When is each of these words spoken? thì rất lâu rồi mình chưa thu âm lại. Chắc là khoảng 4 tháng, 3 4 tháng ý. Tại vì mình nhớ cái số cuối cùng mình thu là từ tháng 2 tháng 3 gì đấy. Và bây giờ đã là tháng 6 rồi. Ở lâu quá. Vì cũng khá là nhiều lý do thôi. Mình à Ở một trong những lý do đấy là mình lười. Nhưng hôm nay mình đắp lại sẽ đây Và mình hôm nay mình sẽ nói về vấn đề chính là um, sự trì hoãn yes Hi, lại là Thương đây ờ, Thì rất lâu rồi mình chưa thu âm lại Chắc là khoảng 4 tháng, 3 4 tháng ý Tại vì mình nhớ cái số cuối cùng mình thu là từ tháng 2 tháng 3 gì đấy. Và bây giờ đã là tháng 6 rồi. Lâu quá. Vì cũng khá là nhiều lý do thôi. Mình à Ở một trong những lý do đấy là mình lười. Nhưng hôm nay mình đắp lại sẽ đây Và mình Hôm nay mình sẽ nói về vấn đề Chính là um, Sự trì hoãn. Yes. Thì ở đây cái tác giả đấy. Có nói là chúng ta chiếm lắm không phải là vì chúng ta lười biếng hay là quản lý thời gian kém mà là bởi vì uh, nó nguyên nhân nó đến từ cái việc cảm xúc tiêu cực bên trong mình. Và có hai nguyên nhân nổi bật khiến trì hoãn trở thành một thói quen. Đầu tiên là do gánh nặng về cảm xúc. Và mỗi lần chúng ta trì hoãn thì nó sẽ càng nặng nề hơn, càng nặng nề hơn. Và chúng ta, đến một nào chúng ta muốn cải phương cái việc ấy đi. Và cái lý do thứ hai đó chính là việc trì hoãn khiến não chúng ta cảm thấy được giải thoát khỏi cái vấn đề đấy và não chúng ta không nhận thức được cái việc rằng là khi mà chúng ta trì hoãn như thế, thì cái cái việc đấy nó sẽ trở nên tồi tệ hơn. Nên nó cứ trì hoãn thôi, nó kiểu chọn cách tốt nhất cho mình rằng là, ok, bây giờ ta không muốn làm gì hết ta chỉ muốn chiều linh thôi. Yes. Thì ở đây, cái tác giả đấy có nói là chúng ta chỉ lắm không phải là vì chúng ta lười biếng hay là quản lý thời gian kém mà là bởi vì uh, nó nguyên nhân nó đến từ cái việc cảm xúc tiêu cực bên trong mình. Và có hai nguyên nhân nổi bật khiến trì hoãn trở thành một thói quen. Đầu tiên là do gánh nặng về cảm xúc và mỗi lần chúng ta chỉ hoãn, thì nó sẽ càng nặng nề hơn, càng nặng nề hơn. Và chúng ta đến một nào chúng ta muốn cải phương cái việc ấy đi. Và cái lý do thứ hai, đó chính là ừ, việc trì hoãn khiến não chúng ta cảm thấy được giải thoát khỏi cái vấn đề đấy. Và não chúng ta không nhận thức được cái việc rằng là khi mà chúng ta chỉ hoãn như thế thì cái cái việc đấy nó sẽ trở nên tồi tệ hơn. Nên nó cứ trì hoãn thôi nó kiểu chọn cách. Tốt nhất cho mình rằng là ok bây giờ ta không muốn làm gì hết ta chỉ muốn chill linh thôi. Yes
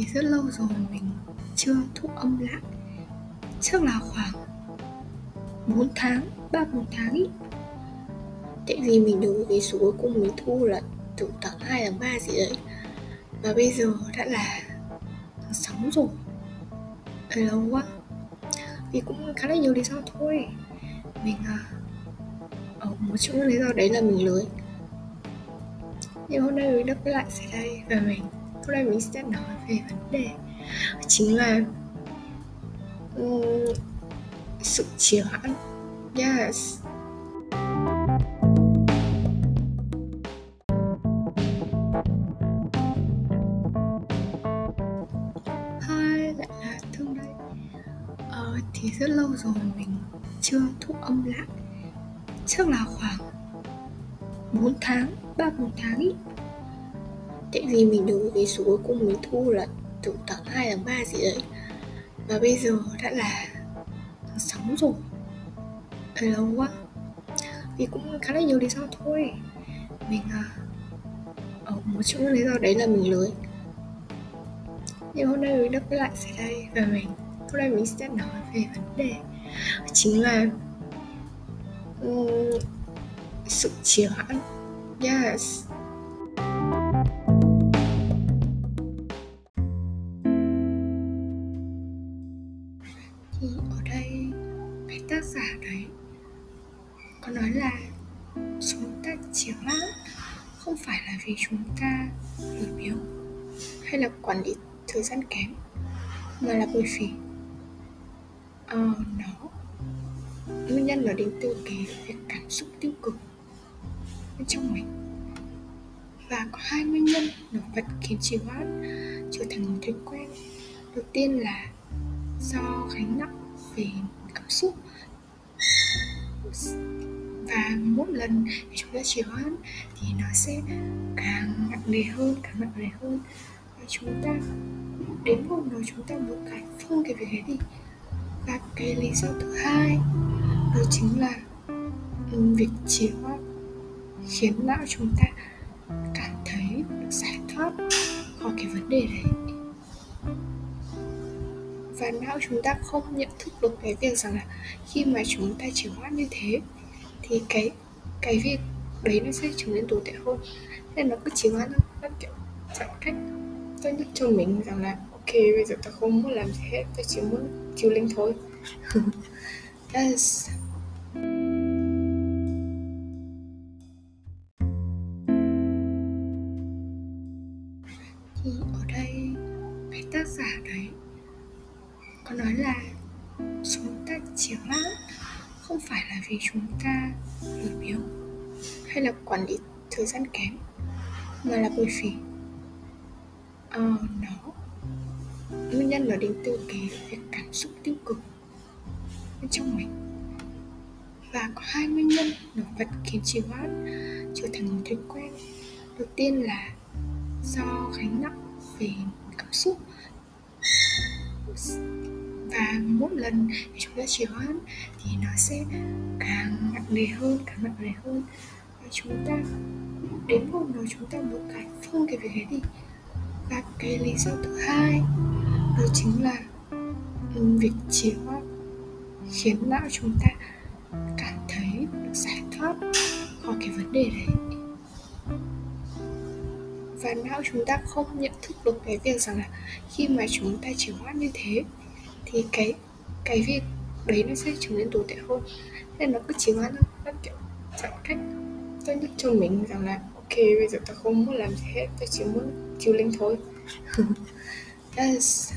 thì 0.00 0.06
rất 0.14 0.24
lâu 0.24 0.42
rồi 0.50 0.68
mình 0.90 1.10
chưa 1.56 1.76
thu 1.94 2.08
âm 2.16 2.38
lại. 2.38 2.62
Chắc 3.60 3.82
là 3.82 4.00
khoảng 4.00 4.32
4 5.66 5.88
tháng, 5.94 6.30
3 6.52 6.64
4 6.72 6.84
tháng 6.92 7.12
ý. 7.12 7.26
Tại 8.66 8.78
vì 8.82 9.00
mình 9.00 9.20
nhớ 9.20 9.44
cái 9.48 9.60
số 9.60 9.78
cuối 9.78 9.92
cùng 9.98 10.14
mình 10.14 10.30
thu 10.36 10.64
là 10.64 10.80
từ 11.16 11.30
tháng 11.40 11.58
2 11.58 11.84
tháng 11.84 11.98
3 11.98 12.06
gì 12.20 12.36
đấy. 12.36 12.52
Và 13.42 13.54
bây 13.54 13.72
giờ 13.72 13.92
đã 14.18 14.24
là 14.24 14.60
tháng 15.42 15.54
6 15.54 15.76
rồi. 15.92 16.08
Ở 17.30 17.40
lâu 17.40 17.62
quá. 17.70 17.82
Vì 18.92 19.00
cũng 19.00 19.34
khá 19.36 19.48
là 19.48 19.54
nhiều 19.54 19.74
lý 19.74 19.82
do 19.82 19.96
thôi. 20.18 20.46
Mình 21.24 21.36
à 21.46 21.58
Ở 22.78 22.90
một 22.98 23.16
trong 23.16 23.36
những 23.36 23.46
lý 23.46 23.58
do 23.58 23.72
đấy 23.72 23.90
là 23.90 24.00
mình 24.00 24.26
lười. 24.26 24.44
Nhưng 26.28 26.42
hôm 26.42 26.56
nay 26.56 26.70
mình 26.70 26.86
đắp 26.86 27.06
lại 27.06 27.24
sẽ 27.28 27.44
đây 27.52 27.82
Và 27.90 28.00
mình 28.06 28.22
hôm 28.66 28.74
nay 28.74 28.84
mình 28.84 29.00
sẽ 29.00 29.22
nói 29.22 29.42
về 29.68 29.78
vấn 29.90 29.98
đề 30.10 30.28
chính 31.08 31.36
là 31.36 31.60
um, 33.16 33.42
sự 34.62 34.84
trì 34.98 35.20
hoãn 35.20 35.54
yes 36.14 36.78
Hi, 45.80 46.32
lại 46.32 46.48
là 46.62 46.78
Thương 46.92 47.16
đây 47.16 47.26
ờ, 48.30 48.56
Thì 48.74 48.90
rất 48.98 49.10
lâu 49.10 49.28
rồi 49.36 49.54
mình 49.76 49.96
chưa 50.40 50.60
thu 50.80 50.94
âm 51.00 51.24
lại 51.24 51.46
Chắc 52.46 52.68
là 52.68 52.84
khoảng 52.84 53.30
4 54.52 54.74
tháng, 54.80 55.06
3 55.36 55.50
4 55.58 55.70
tháng 55.76 55.98
ý 55.98 56.12
Tại 57.52 57.62
vì 57.68 57.84
mình 57.84 58.06
nhớ 58.06 58.30
cái 58.34 58.46
số 58.46 58.64
cuối 58.64 58.78
cùng 58.86 58.98
mình 58.98 59.16
thu 59.30 59.50
là 59.50 59.66
từ 60.02 60.14
tháng 60.26 60.44
2 60.44 60.70
tháng 60.70 60.84
3 60.84 60.92
gì 61.06 61.22
đấy. 61.22 61.42
Và 62.28 62.38
bây 62.38 62.56
giờ 62.56 62.78
đã 63.02 63.10
là 63.10 63.46
tháng 64.28 64.38
6 64.38 64.60
rồi. 64.78 64.92
Lâu 66.20 66.48
quá. 66.56 66.68
Vì 67.78 67.86
cũng 67.86 68.18
khá 68.22 68.34
là 68.34 68.40
nhiều 68.40 68.58
lý 68.58 68.68
do 68.68 68.80
thôi. 69.04 69.32
Mình 70.10 70.22
à 70.32 70.44
Ở 71.64 71.76
một 71.84 72.02
trong 72.02 72.22
những 72.22 72.32
lý 72.32 72.44
do 72.44 72.58
đấy 72.60 72.74
là 72.74 72.86
mình 72.86 73.10
lười. 73.10 73.30
Nhưng 75.14 75.28
hôm 75.28 75.40
nay 75.40 75.56
mình 75.56 75.72
đắp 75.72 75.90
lại 75.90 76.10
sẽ 76.14 76.30
đây 76.38 76.68
Và 76.74 76.86
mình 76.92 77.06
Hôm 77.38 77.58
nay 77.58 77.70
mình 77.70 77.86
sẽ 77.86 78.08
nói 78.08 78.28
về 78.54 78.64
vấn 78.74 78.96
đề 78.96 79.14
Chính 79.92 80.20
là 80.20 80.46
um, 82.02 82.28
Sự 83.46 83.70
trì 83.82 84.04
hoãn. 84.04 84.38
Yes. 85.02 85.64
Thì 93.40 93.48
ở 93.70 93.76
đây 93.84 94.32
cái 94.88 95.00
tác 95.08 95.24
giả 95.24 95.56
đấy. 95.60 95.84
Có 97.20 97.32
nói 97.32 97.50
là 97.50 97.72
chúng 98.36 99.02
ta 99.04 99.10
chiếm 99.32 99.54
lắm 99.64 99.76
không 100.58 100.76
phải 100.76 101.00
là 101.06 101.18
vì 101.26 101.34
chúng 101.38 101.58
ta 101.80 102.08
lười 102.38 102.72
biếng 102.76 102.98
hay 103.84 104.00
là 104.00 104.08
quản 104.22 104.42
lý 104.42 104.54
thời 104.88 105.02
gian 105.02 105.24
kém 105.24 105.54
mà 106.40 106.52
là 106.52 106.66
bởi 106.74 106.82
vì 106.98 107.10
uh, 108.64 108.98
nó 109.18 109.48
nguyên 110.46 110.86
nhân 110.86 111.04
nó 111.06 111.12
đến 111.12 111.30
từ 111.42 111.62
cái 111.64 111.86
việc 112.06 112.16
cảm 112.28 112.50
xúc 112.50 112.68
tiêu 112.80 112.92
cực 113.02 113.16
bên 114.38 114.46
trong 114.46 114.74
mình. 114.74 114.86
Và 116.30 116.46
có 116.52 116.58
hai 116.62 116.84
nguyên 116.84 117.04
nhân 117.04 117.24
nổi 117.52 117.62
bật 117.76 117.84
khiến 118.00 118.18
trì 118.20 118.36
hoãn 118.36 118.82
trở 119.32 119.44
thành 119.50 119.62
một 119.62 119.78
thói 119.82 119.94
quen. 120.04 120.28
Đầu 120.94 121.04
tiên 121.12 121.40
là 121.40 121.66
do 122.40 122.88
gánh 122.94 123.18
nặng 123.18 123.56
về 123.76 123.86
cảm 124.34 124.48
xúc. 124.48 124.74
Và 127.48 127.76
mỗi 127.84 128.12
lần 128.12 128.44
chúng 128.74 128.90
ta 128.92 129.00
trì 129.04 129.22
hoãn 129.22 129.56
thì 130.00 130.06
nó 130.18 130.26
sẽ 130.34 130.60
càng 131.16 131.68
nặng 131.70 131.82
nề 131.86 132.02
hơn, 132.02 132.34
càng 132.42 132.60
nặng 132.60 132.72
nề 132.76 132.88
hơn. 133.02 133.20
Và 133.78 133.84
chúng 133.88 134.22
ta, 134.24 134.30
đến 135.24 135.48
một 135.48 135.62
nào 135.70 135.80
chúng 135.86 136.02
ta 136.06 136.14
muốn 136.18 136.46
cải 136.50 136.62
phương 136.78 137.04
cái 137.04 137.14
việc 137.14 137.28
ấy 137.30 137.42
đi. 137.46 137.58
Và 138.46 138.58
cái 138.76 138.94
lý 138.94 139.10
do 139.14 139.28
thứ 139.40 139.56
hai 139.56 139.98
đó 140.74 140.82
chính 140.90 141.20
là 141.20 141.36
việc 142.32 142.70
trì 142.86 143.10
hoãn 143.22 143.38
khiến 144.28 144.66
não 144.66 144.84
chúng 144.88 145.14
ta 145.18 145.26
cảm 146.14 146.30
thấy 146.44 146.84
được 146.90 147.10
giải 147.10 147.40
thoát 147.54 147.72
khỏi 148.40 148.52
cái 148.56 148.66
vấn 148.66 148.88
đề 148.88 149.00
đấy 149.00 149.49
và 152.00 152.10
não 152.10 152.38
chúng 152.40 152.62
ta 152.62 152.74
không 152.82 153.02
nhận 153.16 153.28
thức 153.38 153.52
được 153.62 153.78
cái 153.82 153.94
việc 154.00 154.18
rằng 154.18 154.34
là 154.34 154.44
khi 154.92 155.04
mà 155.04 155.20
chúng 155.28 155.54
ta 155.58 155.66
trì 155.74 155.88
hoãn 155.88 156.16
như 156.16 156.26
thế, 156.30 156.60
thì 157.22 157.42
cái 157.48 157.70
cái 158.20 158.40
việc 158.44 158.58
đấy 159.02 159.20
nó 159.20 159.32
sẽ 159.32 159.48
trở 159.56 159.66
nên 159.66 159.86
tồi 159.88 160.00
tệ 160.04 160.12
hơn. 160.26 160.38
Nên 160.96 161.08
nó 161.08 161.16
cứ 161.24 161.30
trì 161.34 161.48
hoãn 161.48 161.68
thôi, 161.68 161.86
nó 162.02 162.08
kiểu 162.20 162.30
chọn 162.78 162.88
cách 163.00 163.14
tốt 163.82 163.90
nhất 163.98 164.06
cho 164.14 164.28
mình 164.28 164.62
rằng 164.66 164.82
là, 164.82 164.96
ok, 165.12 165.32
bây 165.34 165.64
giờ 165.64 165.76
ta 165.82 165.90
không 165.90 166.22
muốn 166.22 166.32
làm 166.32 166.46
gì 166.46 166.62
hết 166.70 166.84
ta 166.96 167.02
chỉ 167.06 167.20
muốn 167.20 167.72
chiều 167.76 167.90
linh 167.90 168.08
thôi. 168.16 168.34
Yes. 169.94 170.50
Thì 178.44 178.50
ở 178.72 178.84
đây, 178.88 179.34
cái 179.92 180.04
tác 180.12 180.26
giả 180.26 180.60
đấy 180.64 180.88
có 182.30 182.36
nói 182.36 182.54
là 182.54 182.74
chúng 183.64 184.04
ta 184.08 184.14
chỉ 184.36 184.56
lắm 184.68 184.80
không 185.62 185.80
phải 185.80 186.04
là 186.10 186.16
vì 186.28 186.38
chúng 186.40 186.66
ta 186.84 187.10
lười 187.42 187.74
biếng 187.80 188.00
hay 188.88 189.02
là 189.02 189.12
quản 189.24 189.46
lý 189.46 189.58
thời 189.90 190.06
gian 190.06 190.26
kém 190.26 190.58
mà 191.44 191.56
là 191.56 191.70
bởi 191.76 191.86
vì 192.02 192.12
uh, 193.68 194.00
nó 194.20 194.52
nguyên 195.50 195.88
nhân 195.88 196.08
nó 196.08 196.16
đến 196.16 196.34
từ 196.44 196.60
cái 196.68 196.90
việc 197.10 197.18
cảm 197.32 197.52
xúc 197.52 197.72
tiêu 197.82 197.94
cực 198.06 198.18
bên 199.40 199.50
trong 199.50 199.76
mình. 199.76 199.90
Và 201.32 201.50
có 201.54 201.62
hai 201.64 201.86
nguyên 201.86 202.08
nhân 202.08 202.26
nổi 202.54 202.66
bật 202.78 202.88
khiến 203.04 203.20
trì 203.24 203.40
hoãn 203.40 203.84
trở 204.34 204.48
thành 204.54 204.68
một 204.68 204.82
thói 204.84 204.98
quen. 205.08 205.32
Đầu 205.98 206.08
tiên 206.16 206.42
là 206.42 206.70
do 207.44 207.90
gánh 207.96 208.22
nặng 208.22 208.58
về 208.78 208.90
cảm 209.38 209.52
xúc 209.52 209.78
và 212.50 212.80
mỗi 212.86 213.10
lần 213.16 213.48
chúng 213.78 213.92
ta 213.96 214.02
chỉ 214.06 214.24
hoãn, 214.24 214.58
thì 215.04 215.10
nó 215.22 215.30
sẽ 215.36 215.64
càng 216.20 216.56
nặng 216.74 216.84
nề 216.90 217.06
hơn, 217.06 217.38
càng 217.46 217.62
nặng 217.62 217.74
nề 217.78 217.90
hơn. 218.04 218.22
Và 218.82 218.88
chúng 218.90 219.24
ta 219.26 219.36
đến 220.26 220.50
một 220.50 220.66
nào 220.74 220.84
chúng 220.90 221.06
ta 221.06 221.18
muốn 221.18 221.48
cải 221.52 221.66
phương 221.82 222.06
cái 222.06 222.16
việc 222.16 222.32
ấy 222.34 222.46
đi. 222.50 222.60
Và 223.50 223.62
cái 223.78 223.98
lý 223.98 224.12
do 224.18 224.30
thứ 224.44 224.58
hai, 224.58 225.00
đó 225.78 225.84
chính 225.94 226.22
là 226.22 226.38
ừ, 227.34 227.58
việc 227.58 227.72
trì 227.90 228.12
hoãn 228.24 228.42
khiến 229.32 229.56
não 229.66 229.88
chúng 229.90 230.18
ta 230.20 230.30
cảm 230.94 231.38
thấy 231.48 231.86
được 231.92 232.14
giải 232.14 232.42
thoát 232.58 232.74
khỏi 233.42 233.54
cái 233.60 233.68
vấn 233.68 233.92
đề 233.92 234.10
đấy. 234.10 234.36
Và 237.02 237.14
não 237.24 237.40
chúng 237.52 237.64
ta 237.66 237.78
không 237.86 238.20
nhận 238.20 238.32
thức 238.42 238.56
được 238.64 238.80
cái 238.86 238.98
việc 239.04 239.20
rằng 239.22 239.38
là 239.38 239.48
khi 239.96 240.08
mà 240.08 240.24
chúng 240.30 240.58
ta 240.62 240.68
chỉ 240.76 240.92
hoãn 240.92 241.18
như 241.18 241.30
thế 241.34 241.62
thì 242.32 242.44
cái 242.52 242.74
cái 243.24 243.42
việc 243.46 243.62
đấy 244.06 244.24
nó 244.28 244.34
sẽ 244.34 244.52
trở 244.60 244.70
nên 244.70 244.90
tồi 244.90 245.04
tệ 245.08 245.16
hơn. 245.28 245.40
Nên 245.98 246.12
nó 246.12 246.18
cứ 246.28 246.34
trì 246.38 246.52
hoãn 246.52 246.72
thôi 246.72 246.88
nó 247.04 247.12
kiểu 247.22 247.34
chọn 247.82 247.92
cách. 248.04 248.18
Tốt 248.86 248.92
nhất 249.00 249.10
cho 249.16 249.32
mình 249.32 249.64
rằng 249.68 249.84
là 249.84 250.00
ok 250.14 250.36
bây 250.36 250.68
giờ 250.68 250.78
ta 250.86 250.94
không 250.94 251.24
muốn 251.24 251.34
làm 251.34 251.50
gì 251.50 251.66
hết 251.74 251.86
ta 252.00 252.06
chỉ 252.10 252.24
muốn 252.24 252.76
chill 252.78 252.96
linh 252.96 253.12
thôi. 253.18 253.36
Yes 254.96 255.52